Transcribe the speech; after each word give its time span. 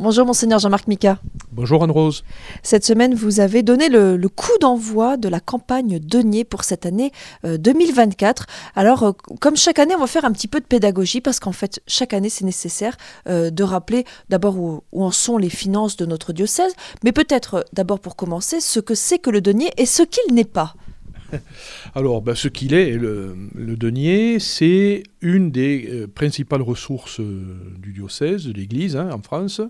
Bonjour 0.00 0.24
monseigneur 0.24 0.58
Jean-Marc 0.58 0.88
Mika. 0.88 1.18
Bonjour 1.52 1.84
Anne-Rose. 1.84 2.24
Cette 2.62 2.86
semaine, 2.86 3.14
vous 3.14 3.38
avez 3.38 3.62
donné 3.62 3.90
le, 3.90 4.16
coup 4.28 4.56
d'envoi 4.58 5.18
de 5.18 5.28
la 5.28 5.40
campagne 5.40 5.98
Denier 5.98 6.44
pour 6.44 6.64
cette 6.64 6.86
année 6.86 7.12
2024. 7.44 8.42
Euh, 8.42 8.70
Alors, 8.80 9.02
euh, 9.02 9.12
comme 9.42 9.58
chaque 9.58 9.78
année, 9.78 9.94
on 9.94 10.00
va 10.00 10.06
faire 10.06 10.24
un 10.24 10.32
petit 10.32 10.48
peu 10.48 10.58
de 10.58 10.64
pédagogie 10.64 11.20
parce 11.20 11.38
qu'en 11.38 11.52
fait, 11.52 11.82
chaque 11.86 12.14
année, 12.14 12.30
c'est 12.30 12.46
nécessaire 12.46 12.96
euh, 13.28 13.50
de 13.50 13.62
rappeler 13.62 14.06
d'abord 14.30 14.56
où, 14.58 14.82
en 14.96 15.10
sont 15.10 15.36
les 15.36 15.50
finances 15.50 15.98
de 15.98 16.06
notre 16.06 16.32
diocèse, 16.32 16.72
mais 17.04 17.12
peut-être 17.12 17.66
d'abord 17.74 18.00
pour 18.00 18.16
commencer, 18.16 18.60
ce 18.60 18.80
que 18.80 18.94
c'est 18.94 19.18
que 19.18 19.28
le 19.28 19.42
denier 19.42 19.70
et 19.76 19.84
ce 19.84 20.02
qu'il 20.02 20.34
n'est 20.34 20.44
pas. 20.44 20.76
Alors, 21.94 22.22
ben, 22.22 22.34
ce 22.34 22.48
qu'il 22.48 22.74
est, 22.74 22.92
le, 22.92 23.34
denier, 23.76 24.38
c'est 24.38 25.02
une 25.20 25.50
des 25.50 25.88
euh, 25.90 26.06
principales 26.06 26.62
ressources 26.62 27.20
euh, 27.20 27.56
du 27.78 27.92
diocèse, 27.92 28.46
de 28.46 28.52
l'Église 28.52 28.96
hein, 28.96 29.10
en 29.12 29.22
France, 29.22 29.60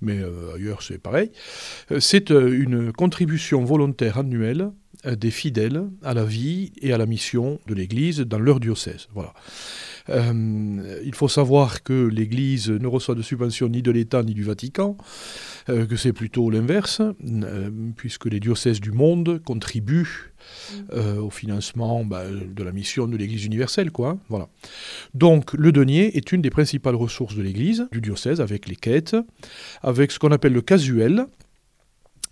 mais 0.00 0.18
euh, 0.18 0.54
ailleurs 0.56 0.82
c'est 0.82 0.98
pareil. 0.98 1.30
C'est 1.98 2.30
une 2.30 2.92
contribution 2.92 3.64
volontaire 3.64 4.18
annuelle 4.18 4.70
des 5.04 5.30
fidèles 5.30 5.84
à 6.02 6.14
la 6.14 6.24
vie 6.24 6.72
et 6.80 6.92
à 6.92 6.98
la 6.98 7.04
mission 7.04 7.60
de 7.66 7.74
l'Église 7.74 8.20
dans 8.20 8.38
leur 8.38 8.58
diocèse. 8.58 9.08
Voilà. 9.12 9.34
Il 10.08 11.14
faut 11.14 11.28
savoir 11.28 11.82
que 11.82 12.06
l'Église 12.06 12.70
ne 12.70 12.86
reçoit 12.86 13.14
de 13.14 13.22
subventions 13.22 13.68
ni 13.68 13.82
de 13.82 13.90
l'État 13.90 14.22
ni 14.22 14.34
du 14.34 14.44
Vatican, 14.44 14.96
que 15.66 15.96
c'est 15.96 16.12
plutôt 16.12 16.50
l'inverse, 16.50 17.00
puisque 17.96 18.26
les 18.26 18.40
diocèses 18.40 18.80
du 18.80 18.92
monde 18.92 19.40
contribuent 19.44 20.34
euh, 20.92 21.18
au 21.20 21.30
financement 21.30 22.04
bah, 22.04 22.24
de 22.28 22.62
la 22.62 22.72
mission 22.72 23.06
de 23.06 23.16
l'Église 23.16 23.44
universelle. 23.44 23.90
Quoi, 23.90 24.10
hein, 24.10 24.18
voilà. 24.28 24.48
Donc 25.14 25.52
le 25.54 25.72
denier 25.72 26.16
est 26.16 26.32
une 26.32 26.42
des 26.42 26.50
principales 26.50 26.94
ressources 26.94 27.34
de 27.34 27.42
l'Église, 27.42 27.86
du 27.92 28.00
diocèse, 28.00 28.40
avec 28.40 28.68
les 28.68 28.76
quêtes, 28.76 29.16
avec 29.82 30.12
ce 30.12 30.18
qu'on 30.18 30.32
appelle 30.32 30.52
le 30.52 30.60
casuel, 30.60 31.26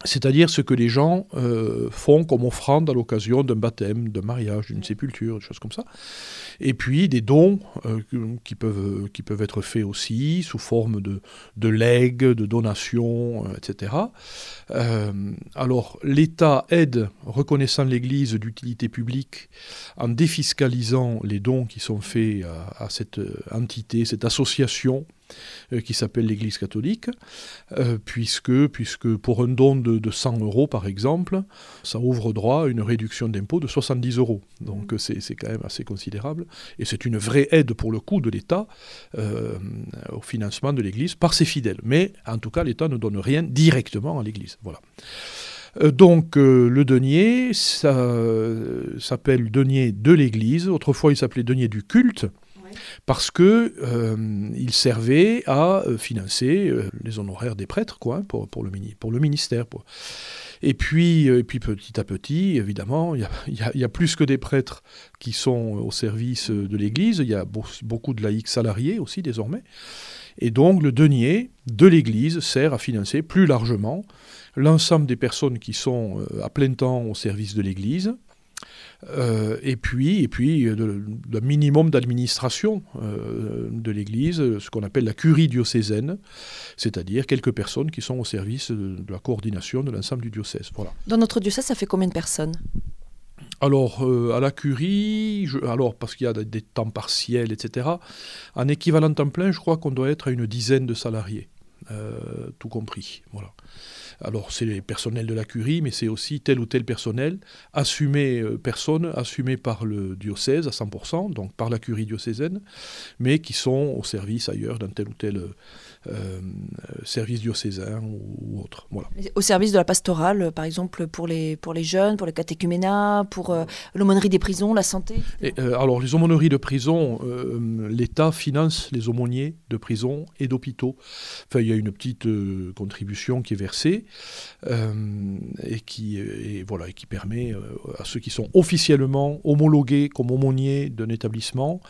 c'est-à-dire 0.05 0.51
ce 0.51 0.61
que 0.61 0.75
les 0.75 0.89
gens 0.89 1.27
euh, 1.35 1.89
font 1.91 2.25
comme 2.25 2.45
offrande 2.45 2.91
à 2.91 2.93
l'occasion 2.93 3.43
d'un 3.43 3.57
baptême, 3.57 4.09
d'un 4.09 4.23
mariage, 4.23 4.67
d'une 4.67 4.83
sépulture, 4.83 5.39
des 5.39 5.45
choses 5.45 5.59
comme 5.59 5.73
ça. 5.73 5.85
Et 6.63 6.75
puis 6.75 7.09
des 7.09 7.21
dons 7.21 7.59
euh, 7.87 8.01
qui, 8.45 8.55
peuvent, 8.55 9.09
qui 9.13 9.23
peuvent 9.23 9.43
être 9.43 9.63
faits 9.63 9.85
aussi 9.85 10.43
sous 10.43 10.59
forme 10.59 11.01
de, 11.01 11.21
de 11.57 11.69
legs, 11.69 12.25
de 12.25 12.47
donations, 12.47 13.45
euh, 13.47 13.57
etc. 13.57 13.93
alors 15.55 15.99
l'État 16.03 16.65
aide, 16.71 17.09
reconnaissant 17.27 17.85
l'Église 17.85 18.35
d'utilité 18.35 18.89
publique, 18.89 19.51
en 19.97 20.09
défiscalisant 20.09 21.21
les 21.25 21.41
dons 21.41 21.67
qui 21.67 21.81
sont 21.81 22.01
faits 22.01 22.45
à 22.77 22.89
cette 22.89 23.21
entité, 23.51 24.05
cette 24.05 24.25
association 24.25 25.05
euh, 25.11 25.22
qui 25.81 25.95
s'appelle 25.95 26.27
l'Église 26.27 26.59
catholique, 26.59 27.09
euh, 27.79 27.99
puisque, 28.05 28.67
puisque 28.69 29.17
pour 29.17 29.43
un 29.43 29.49
don 29.49 29.77
de, 29.77 30.11
100 30.11 30.41
euros, 30.41 30.67
par 30.67 30.87
exemple, 30.87 31.43
ça 31.83 31.99
ouvre 31.99 32.33
droit 32.33 32.65
à 32.65 32.67
une 32.67 32.83
réduction 32.83 33.29
d'impôt 33.29 33.61
de 33.61 33.67
70 33.67 34.19
euros. 34.19 34.41
Donc 34.61 34.93
mmh. 34.93 34.99
c'est 34.99 35.35
quand 35.35 35.51
même 35.51 35.63
assez 35.65 35.85
considérable. 35.85 36.47
Et 36.79 36.85
c'est 36.85 37.05
une 37.05 37.17
vraie 37.17 37.49
aide 37.51 37.73
pour 37.75 37.93
le 37.93 38.01
coup 38.01 38.21
de 38.21 38.31
l'État 38.31 38.67
euh, 39.19 39.59
au 40.11 40.21
financement 40.21 40.73
de 40.73 40.83
l'Église 40.83 41.15
par 41.15 41.35
ses 41.35 41.45
fidèles. 41.45 41.81
Mais 41.83 42.13
en 42.27 42.39
tout 42.39 42.51
cas, 42.51 42.65
l'État 42.65 42.89
ne 42.89 42.97
donne 42.97 43.17
rien 43.17 43.43
directement 43.43 44.21
à 44.21 44.23
l'Église. 44.23 44.59
Voilà. 44.63 44.81
Donc 45.81 46.37
le 46.37 46.85
denier, 46.85 47.55
ça 47.55 47.95
s'appelle 48.99 49.51
denier 49.51 49.91
de 49.93 50.13
l'Église. 50.13 50.69
Autrefois, 50.69 51.13
il 51.13 51.17
s'appelait 51.17 51.45
denier 51.45 51.69
du 51.69 51.83
culte 51.83 52.27
parce 53.07 53.31
que 53.31 53.75
euh, 53.83 54.51
il 54.57 54.73
servait 54.73 55.43
à 55.47 55.83
euh, 55.87 55.99
financer 55.99 56.69
euh, 56.69 56.89
les 57.03 57.19
honoraires 57.19 57.57
des 57.57 57.67
prêtres, 57.67 57.99
quoi, 57.99 58.23
pour, 58.29 58.65
le, 58.65 58.71
ministère. 59.21 59.65
Et 60.63 60.75
puis 60.75 61.29
petit 61.45 61.99
à 61.99 62.05
petit, 62.05 62.57
évidemment, 62.57 63.15
il 63.15 63.27
y, 63.49 63.85
a, 63.85 63.89
plus 63.89 64.17
que 64.17 64.25
des 64.25 64.39
prêtres 64.39 64.83
qui 65.19 65.33
sont 65.33 65.79
au 65.83 65.91
service 65.91 66.51
de 66.51 66.77
l'Église, 66.77 67.19
il 67.19 67.29
y 67.29 67.35
a 67.35 67.45
beaucoup 67.83 68.15
de 68.15 68.23
laïcs 68.23 68.49
salariés 68.49 68.99
aussi 68.99 69.23
désormais. 69.23 69.63
Et 70.39 70.51
donc 70.51 70.83
le 70.83 70.93
denier 70.93 71.51
de 71.67 71.87
l'Église 71.87 72.41
sert 72.41 72.73
à 72.73 72.79
financer 72.79 73.23
plus 73.23 73.47
largement 73.47 74.03
l'ensemble 74.57 75.07
des 75.07 75.17
personnes 75.17 75.59
qui 75.59 75.73
sont 75.73 76.25
à 76.43 76.49
plein 76.49 76.73
temps 76.73 77.03
au 77.03 77.15
service 77.15 77.55
de 77.55 77.63
l'Église, 77.63 78.15
euh, 79.09 79.59
et 79.63 79.77
puis, 79.77 80.23
et 80.23 80.29
puis 80.29 80.63
le, 80.63 81.05
minimum 81.41 81.91
d'administration 81.91 82.83
euh, 83.01 83.69
de 83.71 83.91
l'Église, 83.91 84.59
ce 84.59 84.71
qu'on 84.71 84.83
appelle 84.83 85.05
la 85.05 85.15
curie 85.15 85.49
diocésaine, 85.49 86.19
c'est-à-dire 86.77 87.27
quelques 87.27 87.53
personnes 87.53 87.91
qui 87.91 88.01
sont 88.01 88.19
au 88.19 88.25
service 88.25 88.71
de, 88.71 88.97
la 89.09 89.19
coordination 89.19 89.83
de 89.83 89.91
l'ensemble 89.91 90.23
du 90.23 90.31
diocèse. 90.31 90.71
Voilà. 90.75 90.93
Dans 91.07 91.17
notre 91.17 91.41
diocèse, 91.41 91.65
ça 91.65 91.75
fait 91.75 91.87
combien 91.87 92.09
de 92.09 92.13
personnes? 92.13 92.53
Alors, 93.61 94.05
euh, 94.05 94.33
à 94.35 94.41
la 94.41 94.51
curie, 94.51 95.49
alors 95.69 95.95
parce 95.95 96.17
qu'il 96.17 96.25
y 96.25 96.29
a 96.29 96.33
des 96.33 96.63
temps 96.63 96.91
partiels, 96.91 97.53
etc., 97.53 97.91
en 98.55 98.69
équivalent 98.69 99.13
temps 99.13 99.29
plein, 99.29 99.53
je 99.53 99.59
crois 99.59 99.77
qu'on 99.77 99.91
doit 99.91 100.11
être 100.11 100.29
à 100.29 100.31
une 100.33 100.47
dizaine 100.47 100.87
de 100.87 100.95
salariés, 100.95 101.49
tout 102.59 102.69
compris. 102.69 103.23
Alors 104.21 104.53
c'est 104.53 104.65
les 104.65 104.81
personnels 104.81 105.27
de 105.27 105.35
la 105.35 105.45
curie, 105.45 105.83
mais 105.83 105.91
c'est 105.91 106.09
aussi 106.09 106.41
tel 106.41 106.61
ou 106.61 106.67
tel 106.67 106.85
personnel, 106.85 107.39
assumé 107.73 108.41
euh, 108.41 108.59
personne, 108.59 109.13
assumé 109.15 109.57
par 109.57 109.85
le 109.85 110.17
diocèse 110.17 110.69
à 110.69 110.71
100%, 110.71 111.33
donc 111.33 111.53
par 111.55 111.71
la 111.71 111.79
curie 111.79 112.07
diocésaine, 112.07 112.61
mais 113.19 113.41
qui 113.41 113.53
sont 113.53 113.95
au 113.99 114.05
service 114.05 114.49
ailleurs 114.49 114.79
d'un 114.79 114.89
tel 114.89 115.09
ou 115.09 115.15
tel 115.15 115.43
euh, 116.07 116.41
euh, 116.41 116.41
service 117.05 117.41
diocésain 117.41 118.03
ou, 118.03 118.61
autre. 118.61 118.87
Voilà. 118.91 119.09
Au 119.35 119.41
service 119.41 119.73
de 119.73 119.79
la 119.79 119.85
pastorale, 119.85 120.53
par 120.53 120.65
exemple, 120.65 121.07
pour 121.07 121.27
les, 121.27 121.57
pour 121.57 121.75
les 121.75 121.85
jeunes, 121.85 122.17
pour 122.17 122.27
les 122.27 122.33
catéchuménats, 122.33 123.27
pour 123.31 123.57
l'aumônerie 123.95 124.29
des 124.29 124.39
prisons, 124.39 124.75
la 124.75 124.83
santé 124.83 125.17
Alors 125.59 126.01
les 126.01 126.15
aumôneries 126.15 126.49
de 126.49 126.57
prison, 126.57 127.21
l'État 127.89 128.33
finance 128.33 128.91
les 128.93 129.09
aumôniers 129.09 129.57
de 129.71 129.77
prison 129.77 130.27
et 130.39 130.49
d'hôpitaux. 130.49 130.97
Enfin, 131.49 131.61
il 131.61 131.69
y 131.69 131.73
a 131.73 131.77
une 131.77 131.93
petite 131.93 132.27
contribution 132.75 133.43
qui 133.43 133.55
est 133.55 133.57
versée. 133.57 134.05
Euh, 134.67 135.39
et, 135.65 135.81
qui, 135.81 136.19
et, 136.19 136.65
voilà, 136.67 136.89
et 136.89 136.93
qui 136.93 137.07
permet 137.07 137.53
euh, 137.53 137.61
à 137.99 138.05
ceux 138.05 138.21
qui 138.21 138.31
sont 138.31 138.49
officiellement 138.55 139.41
homologués 139.45 140.09
comme 140.09 140.31
aumôniers 140.31 140.91
d'un 140.91 141.09
établissement 141.09 141.81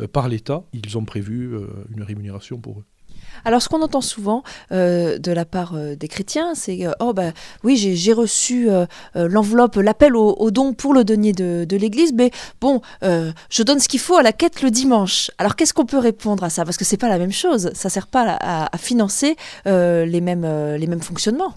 euh, 0.00 0.08
par 0.08 0.28
l'État, 0.28 0.64
ils 0.72 0.98
ont 0.98 1.04
prévu 1.04 1.56
une 1.94 2.02
rémunération 2.02 2.58
pour 2.58 2.80
eux. 2.80 2.84
Alors, 3.44 3.62
ce 3.62 3.68
qu'on 3.68 3.82
entend 3.82 4.00
souvent 4.00 4.42
de 4.70 5.32
la 5.32 5.44
part 5.44 5.74
des 5.74 6.08
chrétiens, 6.08 6.54
c'est 6.54 6.86
Oh, 7.00 7.12
ben 7.12 7.32
oui, 7.64 7.76
j'ai 7.76 8.12
reçu 8.12 8.68
l'enveloppe, 9.14 9.76
l'appel 9.76 10.16
au, 10.16 10.50
don 10.50 10.74
pour 10.74 10.94
le 10.94 11.04
denier 11.04 11.32
de, 11.32 11.76
l'Église, 11.76 12.12
mais 12.12 12.30
bon, 12.60 12.80
je 13.02 13.62
donne 13.62 13.80
ce 13.80 13.88
qu'il 13.88 14.00
faut 14.00 14.16
à 14.16 14.22
la 14.22 14.32
quête 14.32 14.62
le 14.62 14.70
dimanche. 14.70 15.30
Alors, 15.38 15.56
qu'est-ce 15.56 15.74
qu'on 15.74 15.86
peut 15.86 15.98
répondre 15.98 16.44
à 16.44 16.50
ça? 16.50 16.64
Parce 16.64 16.76
que 16.76 16.84
c'est 16.84 16.96
pas 16.96 17.08
la 17.08 17.18
même 17.18 17.32
chose, 17.32 17.70
ça 17.74 17.88
sert 17.88 18.06
pas 18.06 18.38
à, 18.40 18.78
financer 18.78 19.36
les, 19.66 20.20
mêmes, 20.20 20.46
les 20.76 20.86
mêmes 20.86 21.02
fonctionnements. 21.02 21.54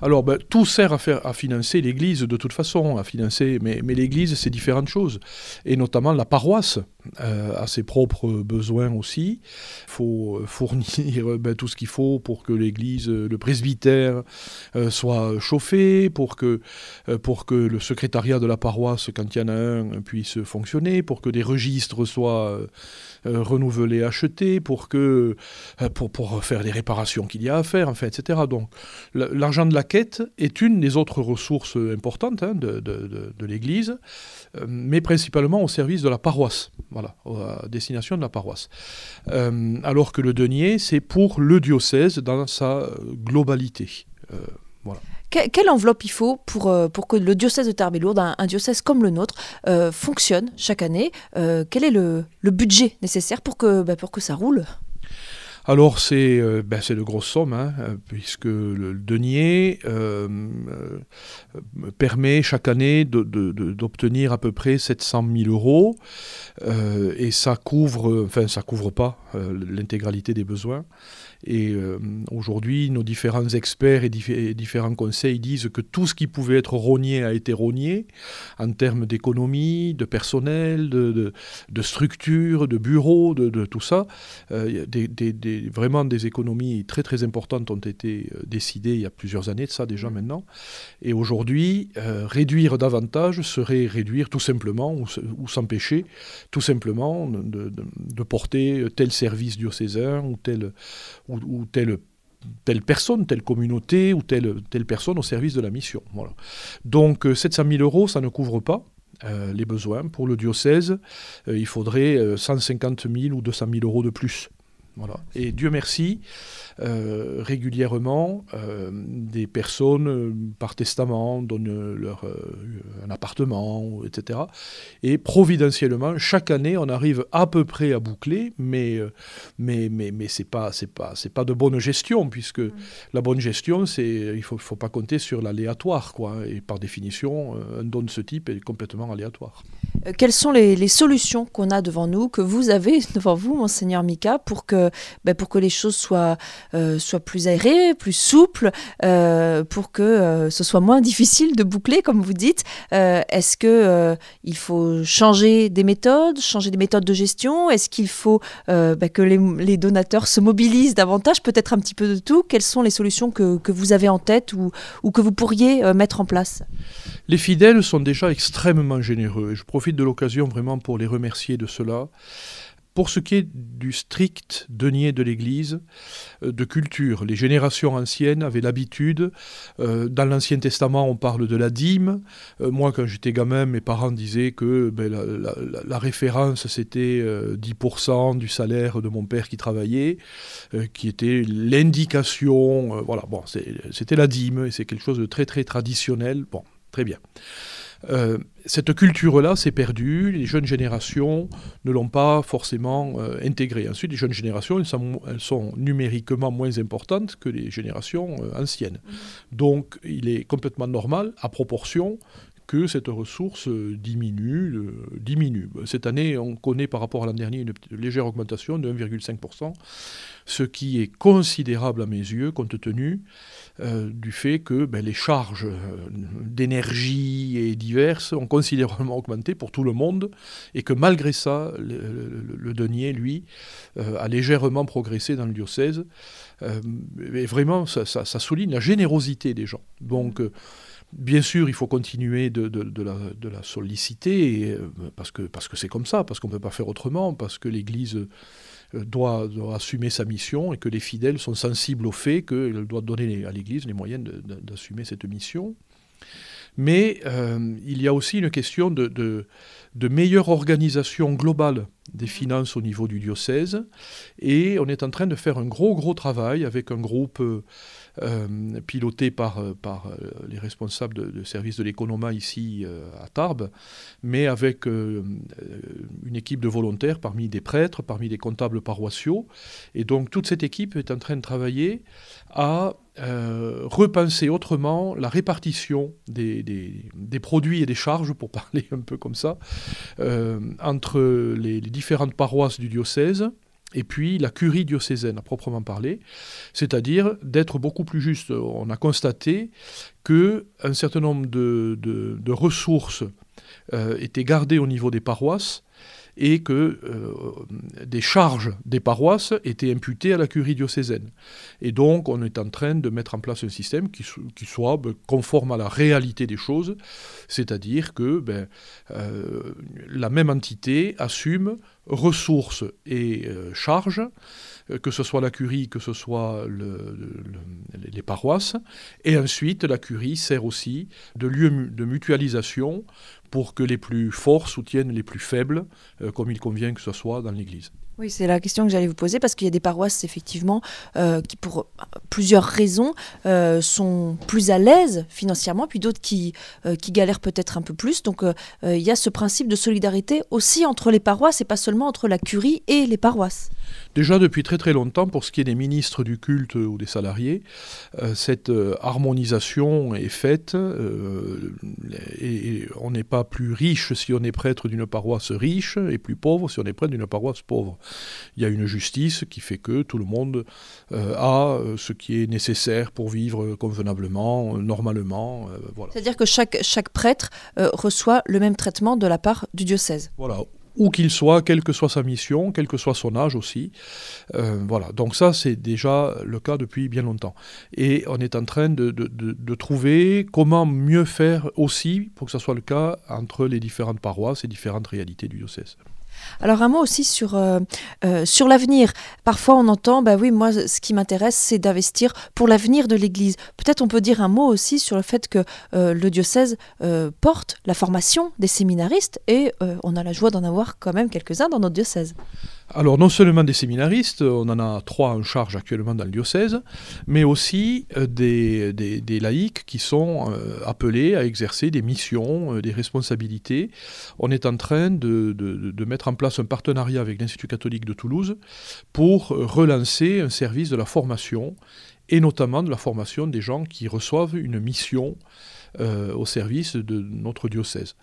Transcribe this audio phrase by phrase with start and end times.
[0.00, 3.80] Alors, ben, tout sert à, faire, à financer l'Église de toute façon, à financer, mais
[3.82, 5.20] l'Église, c'est différentes choses,
[5.64, 6.80] et notamment la paroisse
[7.20, 9.40] euh, a ses propres besoins aussi.
[9.42, 14.22] Il faut euh, fournir ben, tout ce qu'il faut pour que l'Église, le presbytère,
[14.76, 16.60] euh, soit chauffé, pour que,
[17.22, 21.02] pour que le secrétariat de la paroisse, quand il y en a un, puisse fonctionner,
[21.02, 22.60] pour que des registres soient
[23.24, 25.36] renouvelés, achetés, pour, que,
[25.94, 28.40] pour, faire les réparations qu'il y a à faire, enfin, etc.
[28.48, 28.68] Donc,
[29.14, 33.98] l'argent de la quête est une des autres ressources importantes hein, de, de l'Église,
[34.66, 38.68] mais principalement au service de la paroisse voilà, à destination de la paroisse.
[39.28, 42.88] Euh, alors que le denier, c'est pour le diocèse dans sa
[43.24, 44.06] globalité.
[44.32, 44.36] Euh,
[44.84, 45.00] voilà.
[45.30, 49.02] quelle enveloppe il faut pour, euh, pour que le diocèse de Tarbes-Lourdes, un, diocèse comme
[49.02, 49.34] le nôtre,
[49.92, 54.34] fonctionne chaque année Quel est le, le, budget nécessaire pour que, bah, pour que ça
[54.34, 54.64] roule?
[55.64, 60.28] Alors c'est euh, ben, de grosses sommes, hein, euh, puisque le, denier euh,
[61.98, 65.96] permet chaque année d'obtenir à peu près 700 000 euros,
[67.16, 70.84] et ça couvre, enfin ça couvre pas l'intégralité des besoins.
[71.44, 71.74] Et
[72.30, 74.10] aujourd'hui, nos différents experts et,
[74.54, 78.06] différents conseils disent que tout ce qui pouvait être rogné a été rogné
[78.58, 81.32] en termes d'économie, de personnel, de,
[81.68, 84.06] de, structure, de bureaux, de, tout ça.
[84.50, 89.66] des, vraiment des économies très très importantes ont été décidées il y a plusieurs années
[89.66, 90.14] de ça déjà mmh.
[90.14, 90.44] maintenant.
[91.02, 96.04] Et aujourd'hui, réduire davantage serait réduire tout simplement ou, s'empêcher
[96.50, 100.72] tout simplement de, porter tel service diocésain ou telle,
[101.32, 101.98] ou, telle,
[102.64, 106.02] telle personne, telle communauté ou telle, telle personne au service de la mission.
[106.12, 106.32] Voilà.
[106.84, 108.84] Donc 700 euh, 000 euros, ça ne couvre pas.
[109.24, 110.08] Euh, les besoins.
[110.08, 110.98] Pour le diocèse,
[111.46, 114.48] euh, il faudrait 150 000 ou 200 000 euros de plus.
[114.96, 115.14] Voilà.
[115.34, 116.20] Et Dieu merci,
[116.80, 122.24] euh, régulièrement, euh, des personnes, euh, par testament, donnent leur,
[123.04, 124.40] un appartement, etc.
[125.02, 129.00] Et providentiellement, chaque année, on arrive à peu près à boucler, mais,
[129.58, 132.62] mais, mais, mais ce n'est pas, pas, pas de bonne gestion, puisque
[133.14, 136.12] la bonne gestion, c'est il ne faut, faut, pas compter sur l'aléatoire.
[136.12, 139.62] Quoi, et par définition, un don de ce type est complètement aléatoire.
[140.18, 144.02] quelles sont les, les solutions qu'on a devant nous, que vous avez devant vous, monseigneur
[144.02, 144.81] Mika, pour que,
[145.24, 146.36] ben, pour que les choses soient
[146.74, 148.70] euh, soit plus aéré, plus souple,
[149.04, 152.64] euh, pour que euh, ce soit moins difficile de boucler, comme vous dites.
[152.90, 157.70] Est-ce que il faut changer des méthodes, changer des méthodes de gestion?
[157.70, 161.42] Est-ce qu'il faut bah, que les, donateurs se mobilisent davantage?
[161.42, 162.42] Peut-être un petit peu de tout.
[162.42, 164.70] Quelles sont les solutions que, que vous avez en tête ou,
[165.02, 166.62] ou que vous pourriez mettre en place?
[167.28, 169.54] Les fidèles sont déjà extrêmement généreux.
[169.54, 172.08] Je profite de l'occasion vraiment pour les remercier de cela.
[172.94, 175.80] Pour ce qui est du strict denier de l'Église,
[176.42, 179.32] euh, de culture, les générations anciennes avaient l'habitude,
[179.80, 182.22] euh, dans l'Ancien Testament on parle de la dîme,
[182.60, 188.48] euh, moi quand j'étais gamin mes parents disaient que ben, la, référence c'était 10% du
[188.48, 190.18] salaire de mon père qui travaillait,
[190.92, 195.64] qui était l'indication, voilà, bon, c'était la dîme et c'est quelque chose de très très
[195.64, 197.18] traditionnel, bon, très bien.
[198.10, 201.48] Euh, cette culture-là s'est perdue, les jeunes générations
[201.84, 203.88] ne l'ont pas forcément euh, intégrée.
[203.88, 208.98] Ensuite, les jeunes générations, elles sont, numériquement moins importantes que les générations euh, anciennes.
[209.04, 209.56] Mmh.
[209.56, 212.18] Donc, il est complètement normal, à proportion,
[212.68, 214.78] que cette ressource diminue,
[215.20, 215.68] diminue.
[215.84, 219.74] Cette année, on connaît par rapport à l'an dernier une légère augmentation de 1,5%,
[220.46, 223.20] ce qui est considérable à mes yeux, compte tenu
[223.82, 226.08] euh, du fait que ben, les charges euh,
[226.40, 230.30] d'énergie et diverses ont considérablement augmenté pour tout le monde
[230.74, 233.44] et que malgré ça, le, denier, lui,
[233.96, 236.04] euh, a légèrement progressé dans le diocèse.
[236.62, 239.82] et vraiment, ça, souligne la générosité des gens.
[240.00, 240.40] Donc,
[241.12, 244.78] Bien sûr, il faut continuer de, la, solliciter,
[245.14, 247.58] parce que c'est parce que comme ça, parce qu'on ne peut pas faire autrement, parce
[247.58, 248.26] que l'Église
[248.94, 253.00] euh, doit, assumer sa mission et que les fidèles sont sensibles au fait qu'il doit
[253.00, 255.74] donner à l'Église les moyens d'assumer cette mission.
[256.76, 259.46] Mais euh, il y a aussi une question de,
[259.94, 263.84] meilleure organisation globale des finances au niveau du diocèse.
[264.38, 267.64] Et on est en train de faire un gros, gros travail avec un groupe euh,
[268.22, 270.10] euh, piloté par, euh, par
[270.48, 272.84] les responsables de, service de l'économie ici
[273.20, 273.70] à Tarbes,
[274.22, 275.40] mais avec une
[276.34, 279.46] équipe de volontaires parmi des prêtres, parmi des comptables paroissiaux.
[279.94, 282.02] Et donc toute cette équipe est en train de travailler
[282.50, 289.16] à repenser autrement la répartition des, des, produits et des charges, pour parler un peu
[289.16, 289.58] comme ça,
[290.80, 291.20] entre
[291.54, 293.48] les, les, différentes paroisses du diocèse
[293.94, 296.18] et puis la curie diocésaine à proprement parler,
[296.72, 298.50] c'est-à-dire d'être beaucoup plus juste.
[298.50, 299.70] On a constaté
[300.24, 303.22] qu'un certain nombre de, ressources
[303.92, 305.84] euh, étaient gardées au niveau des paroisses
[306.36, 311.30] et que euh, des charges des paroisses étaient imputées à la curie diocésaine.
[311.80, 314.24] Et donc on est en train de mettre en place un système qui,
[314.64, 316.96] soit ben, conforme à la réalité des choses,
[317.48, 318.68] c'est-à-dire que ben,
[319.10, 319.74] euh,
[320.08, 324.22] la même entité assume ressources et euh, charges,
[325.02, 326.66] que ce soit la curie, que ce soit
[327.94, 328.74] les paroisses.
[329.24, 333.04] Et ensuite, la curie sert aussi de lieu de mutualisation
[333.52, 335.84] pour que les plus forts soutiennent les plus faibles,
[336.22, 337.92] euh, comme il convient que ce soit dans l'Église.
[338.18, 340.80] Oui, c'est la question que j'allais vous poser parce qu'il y a des paroisses, effectivement,
[341.16, 341.86] euh, qui, pour
[342.30, 343.14] plusieurs raisons,
[343.46, 346.54] euh, sont plus à l'aise financièrement, puis d'autres qui,
[347.00, 348.22] qui galèrent peut-être un peu plus.
[348.22, 348.42] Donc,
[348.82, 352.28] il y a ce principe de solidarité aussi entre les paroisses et pas seulement entre
[352.28, 353.70] la curie et les paroisses.
[354.14, 357.06] Déjà depuis très très longtemps, pour ce qui est des ministres du culte ou des
[357.06, 357.62] salariés,
[358.34, 360.76] cette harmonisation est faite
[362.40, 366.36] et on n'est pas plus riche si on est prêtre d'une paroisse riche et plus
[366.36, 367.98] pauvre si on est prêtre d'une paroisse pauvre.
[368.56, 370.64] il y a une justice qui fait que tout le monde
[371.10, 375.68] a ce qui est nécessaire pour vivre convenablement, normalement.
[375.94, 376.12] voilà.
[376.12, 380.32] C'est-à-dire que chaque, chaque prêtre reçoit le même traitement de la part du diocèse.
[380.36, 380.58] Voilà,
[380.96, 383.92] où qu'il soit, quelle que soit sa mission, quel que soit son âge aussi.
[384.54, 387.54] Euh, voilà, donc ça c'est déjà le cas depuis bien longtemps.
[387.96, 392.58] Et on est en train de, de, trouver comment mieux faire aussi pour que ça
[392.58, 395.96] soit le cas entre les différentes paroisses et différentes réalités du diocèse.
[396.60, 397.80] Alors un mot aussi sur, euh,
[398.24, 399.12] euh, sur l'avenir.
[399.44, 403.56] Parfois on entend, bah oui, moi ce qui m'intéresse c'est d'investir pour l'avenir de l'Église.
[403.76, 406.76] Peut-être on peut dire un mot aussi sur le fait que euh, le diocèse
[407.40, 409.72] porte la formation des séminaristes et
[410.02, 412.34] on a la joie d'en avoir quand même quelques-uns dans notre diocèse.
[412.94, 416.82] Alors non seulement des séminaristes, on en a trois en charge actuellement dans le diocèse,
[417.26, 422.92] mais aussi euh, des, laïcs qui sont euh, appelés à exercer des missions, euh, des
[422.92, 423.90] responsabilités.
[424.38, 425.54] On est en train de,
[426.06, 428.56] mettre en place un partenariat avec l'Institut catholique de Toulouse
[429.14, 431.74] pour relancer un service de la formation,
[432.28, 435.36] et notamment de la formation des gens qui reçoivent une mission
[436.00, 438.16] euh, au service de notre diocèse.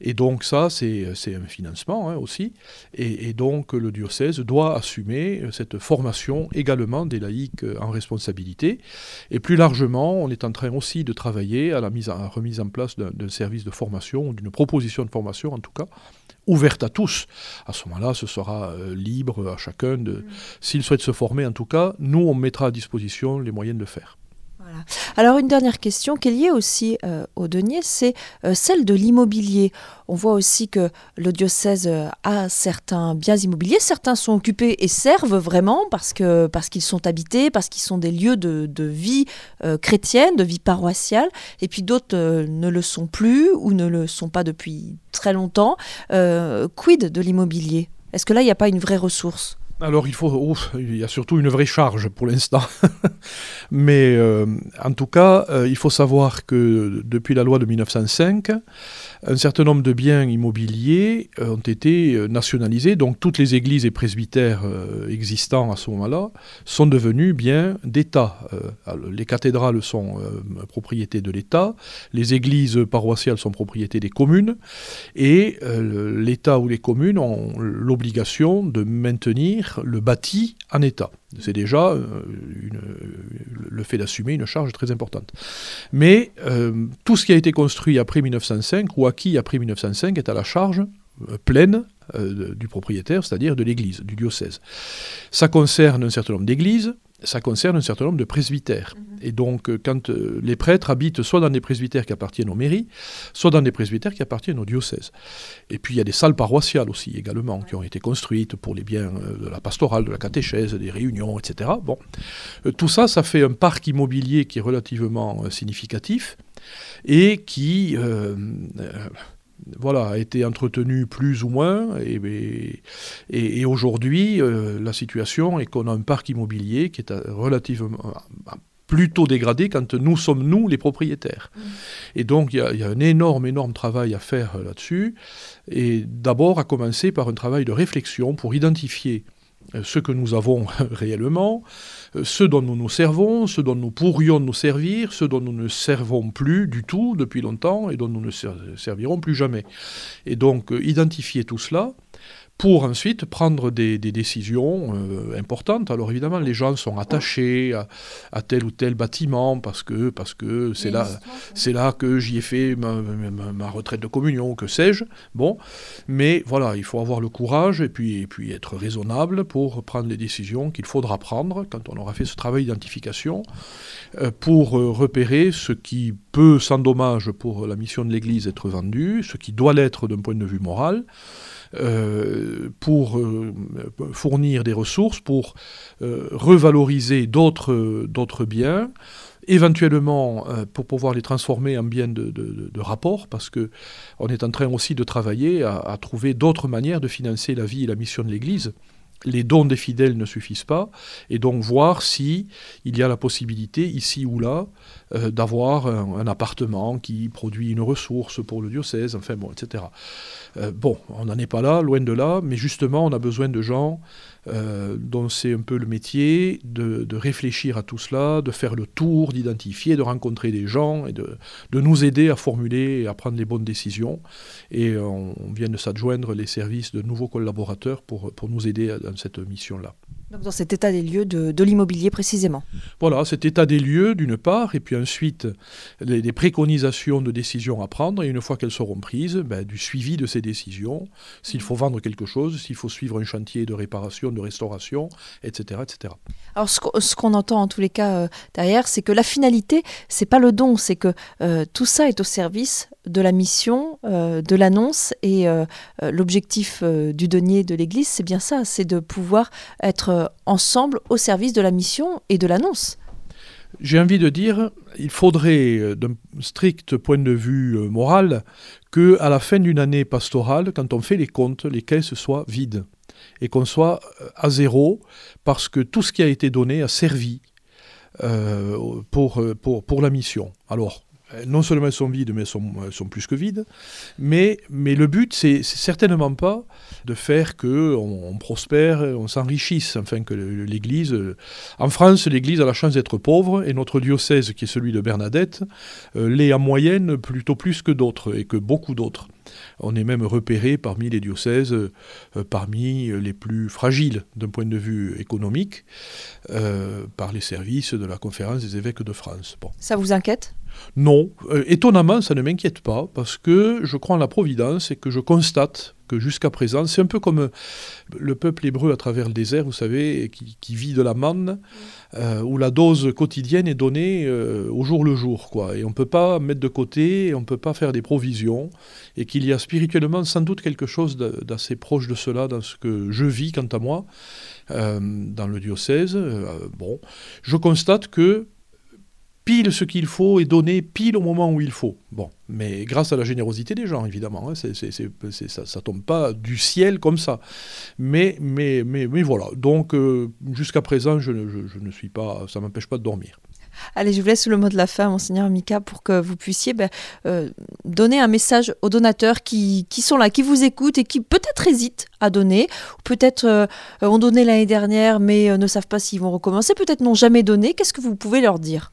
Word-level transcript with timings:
Et 0.00 0.14
donc 0.14 0.44
ça, 0.44 0.68
c'est 0.70 1.34
un 1.34 1.46
financement 1.46 2.10
hein, 2.10 2.16
aussi. 2.16 2.52
Et, 2.92 3.32
donc 3.32 3.72
le 3.72 3.90
diocèse 3.90 4.40
doit 4.40 4.76
assumer 4.76 5.42
cette 5.50 5.78
formation 5.78 6.48
également 6.52 7.06
des 7.06 7.18
laïcs 7.18 7.64
en 7.80 7.90
responsabilité. 7.90 8.78
Et 9.30 9.40
plus 9.40 9.56
largement, 9.56 10.22
on 10.22 10.28
est 10.28 10.44
en 10.44 10.52
train 10.52 10.70
aussi 10.70 11.04
de 11.04 11.12
travailler 11.12 11.72
à 11.72 11.80
la, 11.80 11.90
mise 11.90 12.08
à 12.08 12.16
la 12.18 12.28
remise 12.28 12.60
en 12.60 12.68
place 12.68 12.96
d'un 12.96 13.28
service 13.28 13.64
de 13.64 13.70
formation, 13.70 14.28
ou 14.28 14.32
d'une 14.32 14.50
proposition 14.50 15.04
de 15.04 15.10
formation 15.10 15.52
en 15.52 15.58
tout 15.58 15.72
cas, 15.72 15.86
ouverte 16.46 16.82
à 16.82 16.88
tous. 16.88 17.26
À 17.66 17.72
ce 17.72 17.88
moment-là, 17.88 18.14
ce 18.14 18.26
sera 18.26 18.70
euh, 18.70 18.94
libre 18.94 19.48
à 19.48 19.56
chacun 19.56 19.96
de, 19.96 20.12
mm. 20.12 20.24
s'il 20.60 20.82
souhaite 20.82 21.02
se 21.02 21.12
former 21.12 21.46
en 21.46 21.52
tout 21.52 21.66
cas, 21.66 21.94
nous 21.98 22.20
on 22.20 22.34
mettra 22.34 22.66
à 22.66 22.70
disposition 22.70 23.38
les 23.38 23.52
moyens 23.52 23.76
de 23.76 23.80
le 23.80 23.86
faire. 23.86 24.18
Alors 25.16 25.38
une 25.38 25.48
dernière 25.48 25.78
question 25.78 26.16
qui 26.16 26.28
est 26.28 26.32
liée 26.32 26.50
aussi 26.50 26.98
euh, 27.04 27.24
au 27.36 27.48
denier, 27.48 27.80
c'est 27.82 28.14
euh, 28.44 28.54
celle 28.54 28.84
de 28.84 28.94
l'immobilier. 28.94 29.72
On 30.08 30.14
voit 30.14 30.32
aussi 30.32 30.68
que 30.68 30.90
le 31.16 31.32
diocèse 31.32 31.86
euh, 31.86 32.08
a 32.24 32.48
certains 32.48 33.14
biens 33.14 33.36
immobiliers, 33.36 33.78
certains 33.80 34.14
sont 34.14 34.32
occupés 34.32 34.76
et 34.80 34.88
servent 34.88 35.36
vraiment 35.36 35.84
parce 35.90 36.12
que 36.12 36.46
parce 36.46 36.68
qu'ils 36.68 36.82
sont 36.82 37.06
habités, 37.06 37.50
parce 37.50 37.68
qu'ils 37.68 37.82
sont 37.82 37.98
des 37.98 38.10
lieux 38.10 38.36
de, 38.36 38.66
de 38.66 38.84
vie 38.84 39.26
chrétienne, 39.80 40.36
de 40.36 40.44
vie 40.44 40.58
paroissiale, 40.58 41.28
et 41.60 41.68
puis 41.68 41.82
d'autres 41.82 42.16
ne 42.16 42.68
le 42.68 42.82
sont 42.82 43.06
plus 43.06 43.50
ou 43.52 43.72
ne 43.72 43.86
le 43.86 44.06
sont 44.06 44.28
pas 44.28 44.44
depuis 44.44 44.96
très 45.12 45.32
longtemps. 45.32 45.76
quid 46.08 47.10
de 47.10 47.20
l'immobilier? 47.20 47.88
Est-ce 48.12 48.26
que 48.26 48.32
là 48.32 48.42
il 48.42 48.44
n'y 48.44 48.50
a 48.50 48.56
pas 48.56 48.68
une 48.68 48.78
vraie 48.78 48.96
ressource? 48.96 49.56
Alors 49.84 50.08
il 50.08 50.14
faut, 50.14 50.56
il 50.78 50.96
y 50.96 51.04
a 51.04 51.08
surtout 51.08 51.38
une 51.38 51.48
vraie 51.48 51.66
charge 51.66 52.08
pour 52.08 52.26
l'instant. 52.26 52.62
Mais 53.70 54.16
euh, 54.16 54.46
en 54.82 54.92
tout 54.92 55.06
cas, 55.06 55.44
euh, 55.50 55.68
il 55.68 55.76
faut 55.76 55.90
savoir 55.90 56.46
que 56.46 57.02
depuis 57.04 57.34
la 57.34 57.44
loi 57.44 57.58
de 57.58 57.66
1905, 57.66 58.50
un 59.26 59.36
certain 59.36 59.64
nombre 59.64 59.82
de 59.82 59.92
biens 59.92 60.24
immobiliers 60.24 61.30
euh, 61.38 61.54
ont 61.54 61.56
été 61.56 62.16
nationalisés. 62.28 62.96
Donc 62.96 63.18
toutes 63.20 63.38
les 63.38 63.54
églises 63.54 63.84
et 63.86 63.90
presbytères 63.90 64.62
existants 65.08 65.72
à 65.72 65.76
ce 65.76 65.90
moment-là 65.90 66.30
sont 66.64 66.86
devenus 66.86 67.34
biens 67.34 67.78
d'État. 67.84 68.38
les 69.10 69.26
cathédrales 69.26 69.82
sont 69.82 70.18
propriété 70.68 71.20
de 71.20 71.30
l'État, 71.30 71.74
les 72.12 72.34
églises 72.34 72.80
paroissiales 72.90 73.38
sont 73.38 73.50
propriété 73.50 74.00
des 74.00 74.10
communes, 74.10 74.56
et 75.14 75.58
l'État 75.62 76.58
ou 76.58 76.68
les 76.68 76.78
communes 76.78 77.18
ont 77.18 77.52
l'obligation 77.58 78.64
de 78.64 78.84
maintenir 78.84 79.80
le 79.84 80.00
bâti 80.00 80.56
en 80.72 80.82
état. 80.82 81.10
C'est 81.40 81.52
déjà 81.52 81.90
euh, 81.90 82.22
le 83.70 83.82
fait 83.82 83.98
d'assumer 83.98 84.34
une 84.34 84.46
charge 84.46 84.72
très 84.72 84.90
importante. 84.90 85.32
Mais 85.92 86.32
euh, 86.44 86.86
tout 87.04 87.16
ce 87.16 87.26
qui 87.26 87.32
a 87.32 87.36
été 87.36 87.52
construit 87.52 87.98
après 87.98 88.22
1905 88.22 88.96
ou 88.96 89.06
acquis 89.06 89.38
après 89.38 89.58
1905 89.58 90.16
est 90.18 90.28
à 90.28 90.34
la 90.34 90.44
charge 90.44 90.84
euh, 91.28 91.38
pleine 91.44 91.84
du 92.56 92.68
propriétaire, 92.68 93.24
c'est-à-dire 93.24 93.56
de 93.56 93.64
l'Église, 93.64 94.02
du 94.02 94.14
diocèse. 94.14 94.60
Ça 95.30 95.48
concerne 95.48 96.04
un 96.04 96.10
certain 96.10 96.34
nombre 96.34 96.44
d'églises, 96.44 96.94
ça 97.22 97.40
concerne 97.40 97.76
un 97.76 97.80
certain 97.80 98.06
nombre 98.06 98.18
de 98.18 98.24
presbytères. 98.24 98.94
Mhm. 98.96 99.18
Et 99.22 99.32
donc, 99.32 99.70
euh, 99.70 99.78
quand 99.82 100.10
euh, 100.10 100.40
les 100.42 100.56
prêtres 100.56 100.90
habitent 100.90 101.22
soit 101.22 101.40
dans 101.40 101.50
des 101.50 101.60
presbytères 101.60 102.04
qui 102.04 102.12
appartiennent 102.12 102.50
aux 102.50 102.54
mairies, 102.54 102.88
soit 103.32 103.50
dans 103.50 103.62
des 103.62 103.72
presbytères 103.72 104.12
qui 104.12 104.22
appartiennent 104.22 104.58
aux 104.58 104.64
diocèses. 104.64 105.12
Et 105.70 105.78
puis, 105.78 105.94
il 105.94 105.98
y 105.98 106.00
a 106.00 106.04
des 106.04 106.12
salles 106.12 106.34
paroissiales 106.34 106.90
aussi, 106.90 107.12
également, 107.16 107.62
qui 107.62 107.74
ont 107.74 107.82
été 107.82 108.00
construites 108.00 108.56
pour 108.56 108.74
les 108.74 108.84
biens 108.84 109.12
euh, 109.14 109.38
de 109.38 109.48
la 109.48 109.60
pastorale, 109.60 110.04
de 110.04 110.10
la 110.10 110.18
catéchèse, 110.18 110.74
des 110.74 110.90
réunions, 110.90 111.38
etc. 111.38 111.70
Bon. 111.82 111.98
tout 112.76 112.88
ça, 112.88 113.08
ça 113.08 113.22
fait 113.22 113.42
un 113.42 113.52
parc 113.52 113.86
immobilier 113.86 114.44
qui 114.44 114.58
est 114.58 114.62
relativement 114.62 115.48
significatif 115.50 116.36
et 117.04 117.38
qui 117.38 117.96
voilà, 119.78 120.08
a 120.08 120.18
été 120.18 120.44
entretenu 120.44 121.06
plus 121.06 121.42
ou 121.42 121.48
moins. 121.48 121.98
Et, 122.00 122.80
et, 123.30 123.64
aujourd'hui, 123.64 124.40
euh, 124.40 124.78
la 124.80 124.92
situation 124.92 125.58
est 125.58 125.66
qu'on 125.66 125.86
a 125.86 125.92
un 125.92 126.00
parc 126.00 126.28
immobilier 126.28 126.90
qui 126.90 127.00
est 127.00 127.10
euh, 127.10 127.22
relativement 127.28 127.98
euh, 128.04 128.50
plutôt 128.86 129.26
dégradé 129.26 129.68
quand 129.68 129.94
nous 129.94 130.16
sommes, 130.16 130.42
nous, 130.42 130.68
les 130.68 130.76
propriétaires. 130.76 131.50
Mmh. 131.56 131.60
Et 132.16 132.24
donc, 132.24 132.52
il 132.52 132.56
y, 132.56 132.78
y, 132.78 132.82
a 132.82 132.88
un 132.88 133.00
énorme, 133.00 133.46
énorme 133.46 133.72
travail 133.72 134.14
à 134.14 134.18
faire 134.18 134.58
là-dessus. 134.58 135.14
Et 135.70 136.04
d'abord, 136.06 136.58
à 136.58 136.64
commencer 136.64 137.10
par 137.10 137.28
un 137.28 137.34
travail 137.34 137.64
de 137.64 137.72
réflexion 137.72 138.34
pour 138.34 138.54
identifier 138.54 139.24
ce 139.82 139.98
que 139.98 140.12
nous 140.12 140.34
avons 140.34 140.66
réellement, 140.90 141.62
ce 142.22 142.44
dont 142.44 142.62
nous 142.62 142.76
nous 142.76 142.88
servons, 142.88 143.46
ce 143.46 143.60
dont 143.60 143.74
nous 143.74 143.90
pourrions 143.90 144.40
nous 144.40 144.52
servir, 144.52 145.12
ce 145.12 145.24
dont 145.24 145.40
nous 145.40 145.52
ne 145.52 145.68
servons 145.68 146.30
plus 146.30 146.68
du 146.68 146.84
tout 146.84 147.16
depuis 147.16 147.40
longtemps 147.40 147.90
et 147.90 147.96
dont 147.96 148.08
nous 148.08 148.20
ne 148.20 148.30
servirons 148.76 149.20
plus 149.20 149.34
jamais. 149.34 149.64
Et 150.26 150.36
donc 150.36 150.72
euh, 150.72 150.82
identifier 150.84 151.44
tout 151.44 151.58
cela 151.58 151.92
pour 152.58 152.84
ensuite 152.84 153.24
prendre 153.24 153.70
des, 153.70 153.98
décisions 153.98 154.94
euh, 154.94 155.38
importantes. 155.38 155.90
Alors 155.90 156.10
évidemment, 156.10 156.38
les 156.38 156.54
gens 156.54 156.76
sont 156.76 156.98
attachés 156.98 157.74
à, 158.32 158.42
tel 158.42 158.64
ou 158.64 158.70
tel 158.70 158.94
bâtiment 158.94 159.58
parce 159.58 159.82
que 159.82 160.10
parce 160.10 160.34
que 160.34 160.72
c'est 160.72 160.90
là 160.90 161.06
c'est 161.54 161.72
là 161.72 161.92
que 161.92 162.18
j'y 162.18 162.38
ai 162.38 162.40
fait 162.40 162.76
ma, 162.76 163.70
retraite 163.70 164.00
de 164.00 164.06
communion, 164.06 164.54
que 164.54 164.66
sais-je. 164.66 165.04
Bon, 165.34 165.58
mais 166.06 166.42
voilà, 166.46 166.76
il 166.76 166.84
faut 166.84 167.00
avoir 167.00 167.20
le 167.20 167.28
courage 167.28 167.80
et 167.80 167.88
puis 167.88 168.18
et 168.18 168.26
puis 168.26 168.52
être 168.52 168.76
raisonnable 168.76 169.44
pour 169.44 169.82
prendre 169.82 170.08
les 170.08 170.16
décisions 170.16 170.70
qu'il 170.70 170.86
faudra 170.86 171.18
prendre 171.18 171.66
quand 171.68 171.88
on 171.88 171.96
aura 171.96 172.14
fait 172.14 172.24
ce 172.24 172.36
travail 172.36 172.64
d'identification 172.64 173.42
euh, 174.20 174.30
pour 174.38 174.78
euh, 174.78 174.90
repérer 174.90 175.50
ce 175.52 175.72
qui 175.72 176.14
peut, 176.32 176.58
sans 176.58 176.78
dommage 176.78 177.32
pour 177.32 177.66
la 177.66 177.76
mission 177.76 178.04
de 178.04 178.12
l'Église, 178.12 178.46
être 178.46 178.68
vendu, 178.68 179.22
ce 179.22 179.36
qui 179.36 179.52
doit 179.52 179.72
l'être 179.72 180.06
d'un 180.08 180.18
point 180.18 180.34
de 180.34 180.44
vue 180.44 180.60
moral. 180.60 181.04
Euh, 181.80 182.68
pour 182.80 183.18
euh, 183.18 183.52
fournir 184.12 184.64
des 184.64 184.72
ressources, 184.72 185.20
pour 185.20 185.54
euh, 186.02 186.28
revaloriser 186.32 187.26
d'autres 187.26 188.44
biens, 188.44 188.90
éventuellement 189.46 190.46
pour 190.72 190.86
pouvoir 190.86 191.14
les 191.14 191.22
transformer 191.22 191.76
en 191.76 191.82
biens 191.82 192.08
de, 192.08 192.80
rapport, 192.80 193.26
parce 193.28 193.50
que 193.50 193.70
on 194.18 194.28
est 194.28 194.42
en 194.42 194.50
train 194.50 194.66
aussi 194.68 194.94
de 194.94 195.04
travailler 195.04 195.62
à 195.62 195.96
trouver 196.00 196.32
d'autres 196.32 196.68
manières 196.68 197.00
de 197.00 197.08
financer 197.08 197.54
la 197.54 197.64
vie 197.64 197.84
et 197.84 197.86
la 197.86 197.94
mission 197.94 198.22
de 198.22 198.30
l'Église 198.30 198.72
les 199.24 199.44
dons 199.44 199.64
des 199.64 199.76
fidèles 199.76 200.16
ne 200.16 200.24
suffisent 200.24 200.64
pas, 200.64 200.90
et 201.30 201.38
donc 201.38 201.62
voir 201.62 202.02
si 202.02 202.46
il 202.84 202.98
y 202.98 203.02
a 203.02 203.08
la 203.08 203.16
possibilité, 203.16 203.86
ici 203.88 204.26
ou 204.26 204.38
là, 204.38 204.66
euh, 205.14 205.30
d'avoir 205.30 205.86
un, 205.86 206.26
appartement 206.26 206.98
qui 206.98 207.28
produit 207.28 207.70
une 207.70 207.80
ressource 207.80 208.42
pour 208.44 208.62
le 208.62 208.70
diocèse, 208.70 209.14
enfin 209.14 209.36
bon, 209.36 209.52
etc. 209.52 209.84
Euh, 210.56 210.72
bon, 210.72 210.96
on 211.10 211.26
n'en 211.26 211.36
est 211.38 211.46
pas 211.46 211.60
là, 211.60 211.82
loin 211.82 212.00
de 212.00 212.12
là, 212.12 212.40
mais 212.42 212.56
justement, 212.56 213.04
on 213.04 213.12
a 213.12 213.18
besoin 213.18 213.48
de 213.48 213.60
gens 213.60 214.00
euh, 214.46 214.96
dont 214.98 215.28
c'est 215.28 215.52
un 215.52 215.60
peu 215.60 215.76
le 215.76 215.86
métier 215.86 216.60
de, 216.64 217.06
réfléchir 217.14 217.78
à 217.78 217.82
tout 217.82 217.98
cela, 217.98 218.42
de 218.42 218.50
faire 218.50 218.74
le 218.74 218.86
tour, 218.86 219.32
d'identifier, 219.32 219.96
de 219.96 220.02
rencontrer 220.02 220.50
des 220.50 220.66
gens 220.66 221.06
et 221.06 221.12
de, 221.12 221.36
nous 221.72 222.04
aider 222.04 222.30
à 222.30 222.36
formuler 222.36 223.02
et 223.02 223.06
à 223.06 223.14
prendre 223.14 223.36
les 223.36 223.44
bonnes 223.44 223.64
décisions. 223.64 224.20
Et 224.70 224.96
on, 224.96 225.34
vient 225.54 225.68
de 225.68 225.76
s'adjoindre 225.76 226.34
les 226.34 226.46
services 226.46 226.92
de 226.92 227.02
nouveaux 227.02 227.28
collaborateurs 227.28 228.02
pour, 228.02 228.32
pour 228.32 228.48
nous 228.48 228.66
aider 228.66 228.96
dans 229.14 229.20
cette 229.20 229.38
mission-là 229.38 229.94
dans 230.38 230.50
cet 230.50 230.72
état 230.72 230.90
des 230.90 231.02
lieux 231.02 231.24
de, 231.24 231.64
l'immobilier 231.64 232.10
précisément. 232.10 232.62
Voilà, 233.00 233.24
cet 233.24 233.44
état 233.44 233.66
des 233.66 233.78
lieux 233.78 234.14
d'une 234.14 234.36
part, 234.36 234.74
et 234.74 234.80
puis 234.80 234.96
ensuite 234.96 235.46
les, 236.00 236.32
préconisations 236.32 237.22
de 237.22 237.30
décisions 237.30 237.82
à 237.82 237.88
prendre, 237.88 238.22
et 238.22 238.28
une 238.28 238.40
fois 238.40 238.56
qu'elles 238.56 238.70
seront 238.70 238.98
prises, 238.98 239.36
ben, 239.36 239.64
du 239.64 239.78
suivi 239.78 240.16
de 240.16 240.26
ces 240.26 240.40
décisions, 240.40 241.08
s'il 241.42 241.60
faut 241.60 241.74
vendre 241.74 242.00
quelque 242.00 242.26
chose, 242.26 242.60
s'il 242.60 242.76
faut 242.76 242.88
suivre 242.88 243.20
un 243.20 243.24
chantier 243.24 243.66
de 243.66 243.74
réparation, 243.74 244.32
de 244.32 244.40
restauration, 244.40 245.08
etc. 245.42 245.80
etc. 245.82 246.14
Alors 246.54 246.68
ce 246.68 247.14
qu'on 247.14 247.34
entend 247.34 247.62
en 247.62 247.68
tous 247.68 247.80
les 247.80 247.90
cas 247.90 248.16
euh, 248.16 248.28
derrière, 248.54 248.88
c'est 248.88 249.02
que 249.02 249.12
la 249.12 249.22
finalité, 249.22 249.82
c'est 250.08 250.26
pas 250.26 250.38
le 250.38 250.52
don, 250.52 250.76
c'est 250.76 250.96
que 250.96 251.14
euh, 251.40 251.64
tout 251.72 251.86
ça 251.86 252.08
est 252.08 252.20
au 252.20 252.24
service 252.24 252.88
de 253.06 253.20
la 253.20 253.32
mission, 253.32 253.98
euh, 254.04 254.42
de 254.42 254.56
l'annonce, 254.56 255.12
et 255.22 255.46
l'objectif 256.02 256.82
du 256.82 257.28
denier 257.28 257.64
de 257.64 257.74
l'Église, 257.74 258.08
c'est 258.08 258.22
bien 258.22 258.38
ça, 258.38 258.64
c'est 258.64 258.84
de 258.84 259.00
pouvoir 259.00 259.50
être 259.82 260.32
ensemble 260.46 261.00
au 261.08 261.16
service 261.16 261.52
de 261.52 261.60
la 261.60 261.70
mission 261.70 262.20
et 262.28 262.38
de 262.38 262.46
l'annonce. 262.46 262.98
J'ai 263.80 263.98
envie 263.98 264.18
de 264.18 264.28
dire, 264.28 264.70
il 264.98 265.10
faudrait, 265.10 265.78
euh, 265.78 265.96
d'un 265.96 266.14
strict 266.40 266.96
point 266.96 267.18
de 267.18 267.32
vue 267.32 267.76
euh, 267.76 267.88
moral, 267.88 268.44
que 268.90 269.18
à 269.20 269.28
la 269.28 269.40
fin 269.40 269.58
d'une 269.58 269.78
année 269.78 270.04
pastorale, 270.04 270.72
quand 270.72 270.92
on 270.92 271.00
fait 271.00 271.16
les 271.16 271.26
comptes, 271.26 271.64
les 271.64 271.82
caisses 271.82 272.14
soient 272.14 272.44
vides 272.46 272.84
et 273.40 273.48
qu'on 273.48 273.64
soit 273.64 274.00
euh, 274.20 274.28
à 274.36 274.50
zéro 274.50 275.00
parce 275.44 275.68
que 275.68 275.80
tout 275.80 276.02
ce 276.02 276.12
qui 276.12 276.22
a 276.22 276.26
été 276.26 276.50
donné 276.50 276.82
a 276.82 276.88
servi 276.88 277.40
pour, 279.10 279.44
pour, 279.60 279.84
pour 279.84 280.00
la 280.00 280.08
mission. 280.08 280.52
Alors, 280.68 281.02
euh, 281.13 281.13
non 281.46 281.62
seulement 281.62 281.86
elles 281.86 281.92
sont 281.92 282.08
vides, 282.08 282.32
mais 282.34 282.42
elles 282.42 282.92
sont, 282.92 283.06
plus 283.06 283.26
que 283.26 283.34
vides. 283.34 283.64
Mais, 284.18 284.58
le 284.70 285.06
but, 285.06 285.32
c'est 285.32 285.62
certainement 285.62 286.34
pas 286.34 286.64
de 287.04 287.14
faire 287.14 287.56
que 287.56 287.94
on, 287.94 288.36
prospère, 288.36 289.00
on 289.00 289.28
s'enrichisse, 289.28 289.96
enfin 289.96 290.22
que 290.22 290.34
l'Église... 290.34 291.12
Euh, 291.12 291.36
en 291.78 291.88
France, 291.88 292.26
l'Église 292.26 292.60
a 292.60 292.64
la 292.64 292.72
chance 292.72 292.94
d'être 292.94 293.18
pauvre, 293.18 293.66
et 293.66 293.72
notre 293.72 294.00
diocèse, 294.00 294.52
qui 294.52 294.64
est 294.64 294.68
celui 294.68 294.92
de 294.92 295.00
Bernadette, 295.00 295.62
euh, 296.16 296.28
l'est 296.28 296.52
en 296.52 296.58
moyenne 296.58 297.16
plutôt 297.16 297.56
plus 297.56 297.82
que 297.82 297.92
d'autres, 297.92 298.36
et 298.36 298.44
que 298.44 298.56
beaucoup 298.56 298.94
d'autres. 298.94 299.28
On 299.78 299.94
est 299.94 300.04
même 300.04 300.24
repéré 300.24 300.78
parmi 300.78 301.10
les 301.10 301.20
diocèses, 301.20 301.74
parmi 302.48 303.08
les 303.08 303.34
plus 303.34 303.68
fragiles 303.68 304.24
d'un 304.36 304.48
point 304.48 304.64
de 304.64 304.78
vue 304.78 305.20
économique, 305.20 305.84
par 307.16 307.32
les 307.32 307.42
services 307.42 307.92
de 307.92 308.06
la 308.06 308.16
conférence 308.16 308.62
des 308.62 308.78
évêques 308.78 309.02
de 309.02 309.12
France. 309.12 309.58
Ça 309.78 309.96
vous 309.96 310.12
inquiète? 310.12 310.54
Non, 310.96 311.30
euh, 311.50 311.64
étonnamment, 311.66 312.20
ça 312.20 312.34
ne 312.34 312.42
m'inquiète 312.42 312.80
pas, 312.80 313.08
parce 313.12 313.36
que 313.36 313.80
je 313.82 313.96
crois 313.96 314.16
en 314.16 314.18
la 314.18 314.28
providence 314.28 314.90
et 314.90 314.96
que 314.96 315.10
je 315.10 315.20
constate 315.20 315.96
que 316.06 316.20
jusqu'à 316.20 316.50
présent, 316.50 316.86
c'est 316.86 317.00
un 317.00 317.06
peu 317.06 317.18
comme 317.18 317.48
le 318.16 318.34
peuple 318.34 318.66
hébreu 318.66 318.92
à 318.92 318.96
travers 318.96 319.26
le 319.26 319.32
désert, 319.32 319.64
vous 319.64 319.72
savez, 319.72 320.30
qui, 320.60 320.74
vit 320.74 320.92
de 320.92 321.00
la 321.00 321.14
manne, 321.14 321.58
euh, 322.14 322.42
où 322.42 322.58
la 322.58 322.70
dose 322.70 323.12
quotidienne 323.16 323.66
est 323.66 323.74
donnée 323.74 324.26
euh, 324.26 324.68
au 324.70 324.84
jour 324.84 325.02
le 325.02 325.16
jour, 325.16 325.48
quoi. 325.50 325.76
Et 325.76 325.84
on 325.84 325.88
ne 325.88 325.94
peut 325.94 326.06
pas 326.06 326.38
mettre 326.38 326.60
de 326.60 326.68
côté, 326.68 327.34
on 327.34 327.40
ne 327.40 327.46
peut 327.46 327.56
pas 327.56 327.72
faire 327.72 327.92
des 327.92 328.02
provisions, 328.02 328.68
et 329.16 329.24
qu'il 329.24 329.46
y 329.46 329.52
a 329.52 329.58
spirituellement 329.58 330.24
sans 330.24 330.42
doute 330.42 330.60
quelque 330.60 330.86
chose 330.86 331.16
d'assez 331.16 331.74
proche 331.74 332.06
de 332.06 332.14
cela 332.14 332.48
dans 332.48 332.60
ce 332.60 332.76
que 332.76 333.10
je 333.10 333.24
vis, 333.24 333.52
quant 333.52 333.66
à 333.72 333.78
moi, 333.78 334.04
dans 334.68 335.46
le 335.46 335.58
diocèse. 335.58 336.18
bon, 336.76 337.00
je 337.42 337.56
constate 337.56 338.08
que 338.08 338.46
pile 339.44 339.72
ce 339.72 339.84
qu'il 339.84 340.06
faut 340.06 340.40
et 340.40 340.44
donner 340.44 340.82
pile 340.82 341.16
au 341.16 341.20
moment 341.20 341.52
où 341.52 341.60
il 341.60 341.70
faut. 341.70 341.96
Bon, 342.12 342.30
mais 342.48 342.84
grâce 342.84 343.12
à 343.12 343.16
la 343.16 343.24
générosité 343.24 343.74
des 343.74 343.86
gens, 343.86 344.06
évidemment. 344.06 344.50
Hein, 344.50 344.54
ça, 344.54 344.68
ne 344.68 345.80
tombe 345.80 346.02
pas 346.02 346.32
du 346.32 346.56
ciel 346.56 346.98
comme 346.98 347.18
ça. 347.18 347.40
Mais, 347.98 348.36
mais, 348.40 348.82
mais, 348.84 349.06
mais 349.06 349.22
voilà. 349.22 349.46
Donc, 349.56 349.94
euh, 349.94 350.30
jusqu'à 350.52 350.82
présent, 350.82 351.18
je, 351.18 351.32
ne 351.32 351.90
suis 351.90 352.08
pas, 352.08 352.46
ça 352.48 352.60
m'empêche 352.60 352.86
pas 352.86 352.98
de 352.98 353.02
dormir. 353.02 353.38
Allez, 353.96 354.12
je 354.12 354.22
vous 354.22 354.28
laisse 354.28 354.46
le 354.46 354.56
mot 354.56 354.68
de 354.68 354.76
la 354.76 354.86
fin, 354.86 355.10
monseigneur 355.10 355.50
Mika, 355.50 355.80
pour 355.80 356.04
que 356.04 356.20
vous 356.20 356.36
puissiez 356.36 356.74
ben, 356.74 356.88
euh, 357.26 357.50
donner 357.84 358.20
un 358.20 358.28
message 358.28 358.72
aux 358.82 358.88
donateurs 358.88 359.42
qui, 359.42 359.84
qui, 359.90 360.00
sont 360.00 360.16
là, 360.16 360.30
qui 360.30 360.42
vous 360.42 360.62
écoutent 360.62 360.96
et 360.96 361.02
qui 361.02 361.20
peut-être 361.20 361.66
hésitent 361.66 362.06
à 362.20 362.30
donner, 362.30 362.68
ou 362.98 363.02
peut-être 363.02 363.44
euh, 363.44 363.66
ont 364.00 364.18
donné 364.18 364.44
l'année 364.44 364.66
dernière 364.66 365.18
mais 365.18 365.58
ne 365.58 365.66
savent 365.66 365.88
pas 365.88 365.98
s'ils 365.98 366.20
vont 366.20 366.30
recommencer, 366.30 366.74
peut-être 366.74 367.00
n'ont 367.00 367.14
jamais 367.14 367.42
donné. 367.42 367.74
Qu'est-ce 367.74 367.92
que 367.92 368.00
vous 368.00 368.14
pouvez 368.14 368.40
leur 368.40 368.60
dire? 368.60 368.92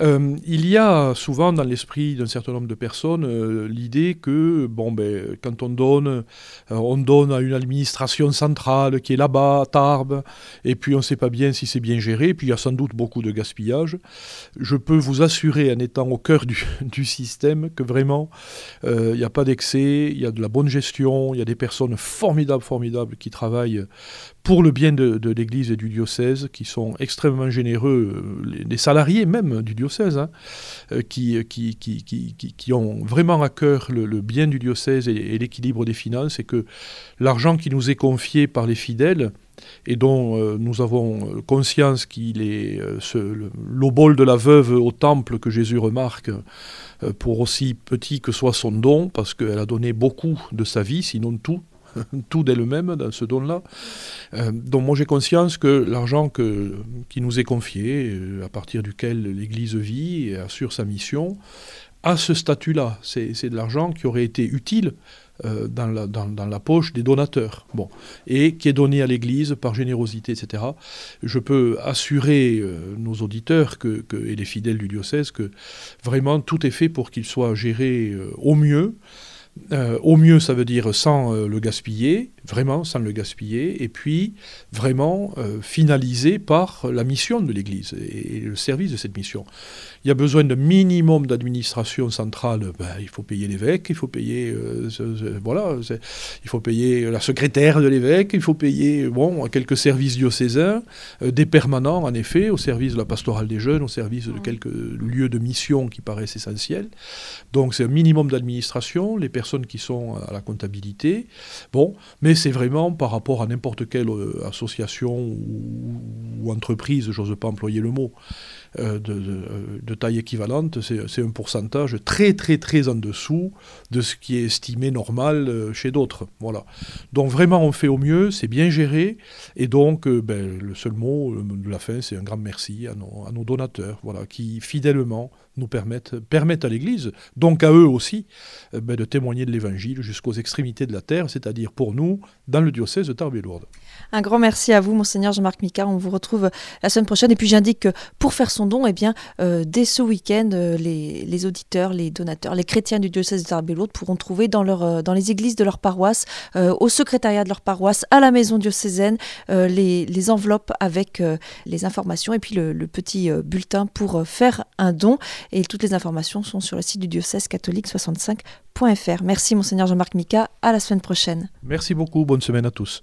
Euh, 0.00 0.36
il 0.46 0.66
y 0.66 0.76
a 0.76 1.14
souvent 1.14 1.52
dans 1.52 1.64
l'esprit 1.64 2.14
d'un 2.14 2.26
certain 2.26 2.52
nombre 2.52 2.68
de 2.68 2.74
personnes 2.74 3.24
euh, 3.24 3.68
l'idée 3.68 4.16
que 4.20 4.66
bon, 4.66 4.92
ben, 4.92 5.36
quand 5.42 5.62
on 5.62 5.68
donne, 5.68 6.06
euh, 6.08 6.22
on 6.70 6.96
donne 6.96 7.32
à 7.32 7.40
une 7.40 7.54
administration 7.54 8.30
centrale 8.30 9.00
qui 9.00 9.14
est 9.14 9.16
là-bas, 9.16 9.62
à 9.62 9.66
Tarbes, 9.66 10.22
et 10.64 10.74
puis 10.74 10.94
on 10.94 10.98
ne 10.98 11.02
sait 11.02 11.16
pas 11.16 11.28
bien 11.28 11.52
si 11.52 11.66
c'est 11.66 11.80
bien 11.80 11.98
géré, 11.98 12.34
puis 12.34 12.46
il 12.46 12.50
y 12.50 12.52
a 12.52 12.56
sans 12.56 12.72
doute 12.72 12.94
beaucoup 12.94 13.22
de 13.22 13.30
gaspillage. 13.30 13.98
Je 14.58 14.76
peux 14.76 14.96
vous 14.96 15.22
assurer, 15.22 15.72
en 15.72 15.78
étant 15.78 16.08
au 16.08 16.18
cœur 16.18 16.46
du, 16.46 17.04
système, 17.04 17.70
que 17.70 17.82
vraiment, 17.82 18.30
il 18.84 19.14
n'y 19.14 19.24
a 19.24 19.30
pas 19.30 19.44
d'excès, 19.44 20.10
il 20.12 20.18
y 20.18 20.26
a 20.26 20.30
de 20.30 20.40
la 20.40 20.48
bonne 20.48 20.68
gestion, 20.68 21.34
il 21.34 21.38
y 21.38 21.42
a 21.42 21.44
des 21.44 21.54
personnes 21.54 21.96
formidables, 21.96 22.62
formidables 22.62 23.16
qui 23.16 23.30
travaillent 23.30 23.84
pour 24.42 24.62
le 24.62 24.70
bien 24.70 24.92
de, 24.92 25.30
l'Église 25.30 25.70
et 25.70 25.76
du 25.76 25.88
diocèse, 25.88 26.48
qui 26.52 26.64
sont 26.64 26.94
extrêmement 26.98 27.50
généreux, 27.50 28.42
les, 28.44 28.76
salariés 28.76 29.26
même 29.26 29.62
du 29.62 29.74
diocèse, 29.80 30.18
hein, 30.18 30.30
euh, 30.92 31.02
qui, 31.02 31.44
qui, 31.46 32.72
ont 32.72 33.02
vraiment 33.04 33.42
à 33.42 33.48
cœur 33.48 33.88
le, 33.90 34.20
bien 34.20 34.46
du 34.46 34.58
diocèse 34.58 35.08
et, 35.08 35.38
l'équilibre 35.38 35.84
des 35.84 35.94
finances, 35.94 36.38
et 36.38 36.44
que 36.44 36.64
l'argent 37.18 37.56
qui 37.56 37.70
nous 37.70 37.90
est 37.90 37.96
confié 37.96 38.46
par 38.46 38.66
les 38.66 38.74
fidèles, 38.74 39.32
et 39.86 39.96
dont 39.96 40.36
euh, 40.36 40.56
nous 40.58 40.80
avons 40.80 41.42
conscience 41.46 42.06
qu'il 42.06 42.40
est 42.42 42.80
euh, 42.80 43.50
l'obol 43.68 44.16
de 44.16 44.24
la 44.24 44.36
veuve 44.36 44.72
au 44.72 44.92
temple 44.92 45.38
que 45.38 45.50
Jésus 45.50 45.78
remarque, 45.78 46.30
pour 47.18 47.40
aussi 47.40 47.72
petit 47.72 48.20
que 48.20 48.32
soit 48.32 48.52
son 48.52 48.72
don, 48.72 49.08
parce 49.08 49.32
qu'elle 49.32 49.58
a 49.58 49.64
donné 49.64 49.94
beaucoup 49.94 50.38
de 50.52 50.64
sa 50.64 50.82
vie, 50.82 51.02
sinon 51.02 51.38
tout, 51.38 51.62
tout 52.28 52.42
d'elle-même 52.42 52.96
dans 52.96 53.10
ce 53.10 53.24
don-là. 53.24 53.62
Euh, 54.34 54.50
donc 54.52 54.84
moi 54.84 54.96
j'ai 54.96 55.04
conscience 55.04 55.58
que 55.58 55.68
l'argent 55.68 56.30
qui 57.08 57.20
nous 57.20 57.40
est 57.40 57.44
confié, 57.44 58.10
euh, 58.10 58.44
à 58.44 58.48
partir 58.48 58.82
duquel 58.82 59.22
l'Église 59.22 59.74
vit 59.74 60.28
et 60.28 60.36
assure 60.36 60.72
sa 60.72 60.84
mission, 60.84 61.36
a 62.02 62.16
ce 62.16 62.32
statut-là. 62.32 62.98
C'est 63.02 63.50
de 63.50 63.56
l'argent 63.56 63.92
qui 63.92 64.06
aurait 64.06 64.24
été 64.24 64.44
utile 64.44 64.94
euh, 65.44 65.68
dans, 65.68 65.86
la, 65.86 66.60
poche 66.60 66.92
des 66.92 67.02
donateurs, 67.02 67.66
bon, 67.74 67.88
et 68.26 68.54
qui 68.56 68.68
est 68.68 68.72
donné 68.72 69.02
à 69.02 69.06
l'Église 69.06 69.56
par 69.60 69.74
générosité, 69.74 70.32
etc. 70.32 70.62
Je 71.22 71.38
peux 71.38 71.78
assurer 71.82 72.62
nos 72.96 73.14
auditeurs 73.14 73.78
que, 73.78 74.04
et 74.26 74.34
les 74.34 74.44
fidèles 74.44 74.78
du 74.78 74.88
diocèse 74.88 75.30
que 75.30 75.50
vraiment 76.02 76.40
tout 76.40 76.66
est 76.66 76.70
fait 76.70 76.88
pour 76.88 77.10
qu'il 77.10 77.24
soit 77.24 77.54
géré 77.54 78.14
au 78.38 78.54
mieux. 78.54 78.94
Euh, 79.72 79.98
au 80.02 80.16
mieux, 80.16 80.40
ça 80.40 80.54
veut 80.54 80.64
dire 80.64 80.94
sans 80.94 81.34
euh, 81.34 81.46
le 81.46 81.60
gaspiller, 81.60 82.32
vraiment 82.46 82.84
sans 82.84 82.98
le 82.98 83.12
gaspiller, 83.12 83.82
et 83.82 83.88
puis 83.88 84.34
vraiment 84.72 85.32
euh, 85.38 85.60
finalisé 85.60 86.38
par 86.38 86.86
la 86.90 87.04
mission 87.04 87.40
de 87.40 87.52
l'Église 87.52 87.94
et, 87.94 88.40
le 88.40 88.56
service 88.56 88.92
de 88.92 88.96
cette 88.96 89.16
mission. 89.16 89.44
Il 90.04 90.08
y 90.08 90.10
a 90.10 90.14
besoin 90.14 90.44
d'un 90.44 90.56
minimum 90.56 91.26
d'administration 91.26 92.10
centrale. 92.10 92.72
Ben, 92.78 92.86
il 93.00 93.08
faut 93.08 93.22
payer 93.22 93.48
l'évêque, 93.48 93.86
il 93.90 93.94
faut 93.94 94.06
payer, 94.06 94.54
voilà, 95.42 95.76
il 96.42 96.48
faut 96.48 96.60
payer 96.60 97.10
la 97.10 97.20
secrétaire 97.20 97.80
de 97.80 97.86
l'évêque, 97.86 98.30
il 98.32 98.40
faut 98.40 98.54
payer 98.54 99.08
bon 99.08 99.46
quelques 99.48 99.76
services 99.76 100.16
diocésains, 100.16 100.82
des 101.20 101.44
permanents 101.44 102.02
en 102.04 102.14
effet, 102.14 102.48
au 102.48 102.56
service 102.56 102.94
de 102.94 102.98
la 102.98 103.04
pastorale 103.04 103.46
des 103.46 103.60
jeunes, 103.60 103.82
au 103.82 103.88
service 103.88 104.28
de 104.28 104.38
quelques 104.38 104.66
lieux 104.66 105.28
de 105.28 105.38
mission 105.38 105.88
qui 105.88 106.00
paraissent 106.00 106.36
essentiels. 106.36 106.88
Donc 107.52 107.74
c'est 107.74 107.84
un 107.84 107.88
minimum 107.88 108.30
d'administration. 108.30 109.16
Les 109.16 109.28
personnes 109.28 109.66
qui 109.66 109.78
sont 109.78 110.16
à 110.16 110.32
la 110.32 110.40
comptabilité. 110.40 111.26
Bon, 111.72 111.94
mais 112.22 112.29
c'est 112.34 112.50
vraiment 112.50 112.92
par 112.92 113.10
rapport 113.10 113.42
à 113.42 113.46
n'importe 113.46 113.88
quelle 113.88 114.08
euh, 114.08 114.46
association 114.46 115.16
ou, 115.18 116.50
entreprise, 116.50 117.10
j'ose 117.10 117.36
pas 117.38 117.48
employer 117.48 117.80
le 117.80 117.90
mot, 117.90 118.12
de, 118.78 119.94
taille 119.94 120.18
équivalente, 120.18 120.80
c'est 120.80 121.22
un 121.22 121.30
pourcentage 121.30 121.96
très 122.04 122.32
très 122.32 122.56
très 122.56 122.88
en 122.88 122.94
dessous 122.94 123.52
de 123.90 124.00
ce 124.00 124.16
qui 124.16 124.36
est 124.36 124.44
estimé 124.44 124.90
normal 124.90 125.72
chez 125.74 125.90
d'autres. 125.90 126.26
Voilà. 126.40 126.64
Donc 127.12 127.30
vraiment 127.30 127.62
on 127.62 127.72
fait 127.72 127.88
au 127.88 127.98
mieux, 127.98 128.30
c'est 128.30 128.48
bien 128.48 128.70
géré, 128.70 129.18
et 129.56 129.68
donc 129.68 130.08
ben, 130.08 130.58
le 130.58 130.74
seul 130.74 130.92
mot 130.92 131.34
de 131.42 131.68
la 131.68 131.78
fin, 131.78 132.00
c'est 132.00 132.16
un 132.16 132.22
grand 132.22 132.38
merci 132.38 132.86
à 132.86 132.94
nos, 132.94 133.26
à 133.28 133.32
nos 133.32 133.44
donateurs, 133.44 134.00
voilà, 134.02 134.26
qui 134.26 134.60
fidèlement 134.60 135.30
nous 135.60 135.68
permettent, 135.68 136.18
permettent 136.18 136.64
à 136.64 136.68
l'Église, 136.68 137.12
donc 137.36 137.62
à 137.62 137.70
eux 137.70 137.86
aussi, 137.86 138.26
euh, 138.74 138.80
ben, 138.80 138.96
de 138.96 139.04
témoigner 139.04 139.46
de 139.46 139.52
l'Évangile 139.52 140.02
jusqu'aux 140.02 140.32
extrémités 140.32 140.86
de 140.86 140.92
la 140.92 141.02
terre, 141.02 141.30
c'est-à-dire 141.30 141.70
pour 141.70 141.94
nous, 141.94 142.20
dans 142.48 142.60
le 142.60 142.72
diocèse 142.72 143.06
de 143.06 143.12
Tarbes 143.12 143.36
et 143.36 143.42
Lourdes. 143.42 143.66
Un 144.12 144.22
grand 144.22 144.38
merci 144.38 144.72
à 144.72 144.80
vous, 144.80 144.94
Monseigneur 144.94 145.32
Jean-Marc 145.32 145.62
Micard. 145.62 145.88
On 145.88 145.96
vous 145.96 146.10
retrouve 146.10 146.50
la 146.82 146.88
semaine 146.88 147.06
prochaine. 147.06 147.30
Et 147.30 147.36
puis 147.36 147.46
j'indique 147.46 147.80
que 147.80 147.92
pour 148.18 148.34
faire 148.34 148.50
son 148.50 148.66
don, 148.66 148.86
eh 148.86 148.92
bien, 148.92 149.14
euh, 149.40 149.64
dès 149.64 149.84
ce 149.84 150.02
week-end, 150.02 150.50
euh, 150.52 150.76
les, 150.76 151.46
auditeurs, 151.46 151.92
les 151.92 152.10
donateurs, 152.10 152.54
les 152.54 152.64
chrétiens 152.64 152.98
du 152.98 153.10
diocèse 153.10 153.44
de 153.44 153.48
Tarbes 153.48 153.70
et 153.70 153.74
Lourdes 153.74 153.92
pourront 153.92 154.16
trouver 154.16 154.48
dans, 154.48 154.64
dans 155.02 155.12
les 155.12 155.30
églises 155.30 155.56
de 155.56 155.64
leur 155.64 155.78
paroisse, 155.78 156.24
au 156.54 156.88
secrétariat 156.88 157.44
de 157.44 157.48
leur 157.48 157.60
paroisse, 157.60 158.04
à 158.10 158.20
la 158.20 158.30
maison 158.30 158.58
diocésaine, 158.58 159.16
les, 159.48 160.30
enveloppes 160.30 160.72
avec 160.80 161.22
les 161.66 161.84
informations 161.84 162.32
et 162.32 162.38
puis 162.38 162.54
le 162.54 162.86
petit 162.86 163.30
bulletin 163.30 163.86
pour 163.86 164.26
faire 164.26 164.64
un 164.78 164.92
don. 164.92 165.18
Et 165.52 165.64
toutes 165.64 165.82
les 165.82 165.94
informations 165.94 166.42
sont 166.42 166.60
sur 166.60 166.76
le 166.76 166.82
site 166.82 167.00
du 167.00 167.08
diocèse 167.08 167.48
catholique 167.48 167.88
65.fr. 167.88 169.22
Merci 169.22 169.54
Monseigneur 169.54 169.86
Jean-Marc 169.86 170.14
Mika, 170.14 170.50
à 170.62 170.72
la 170.72 170.80
semaine 170.80 171.00
prochaine. 171.00 171.48
Merci 171.62 171.94
beaucoup, 171.94 172.24
bonne 172.24 172.40
semaine 172.40 172.66
à 172.66 172.70
tous. 172.70 172.98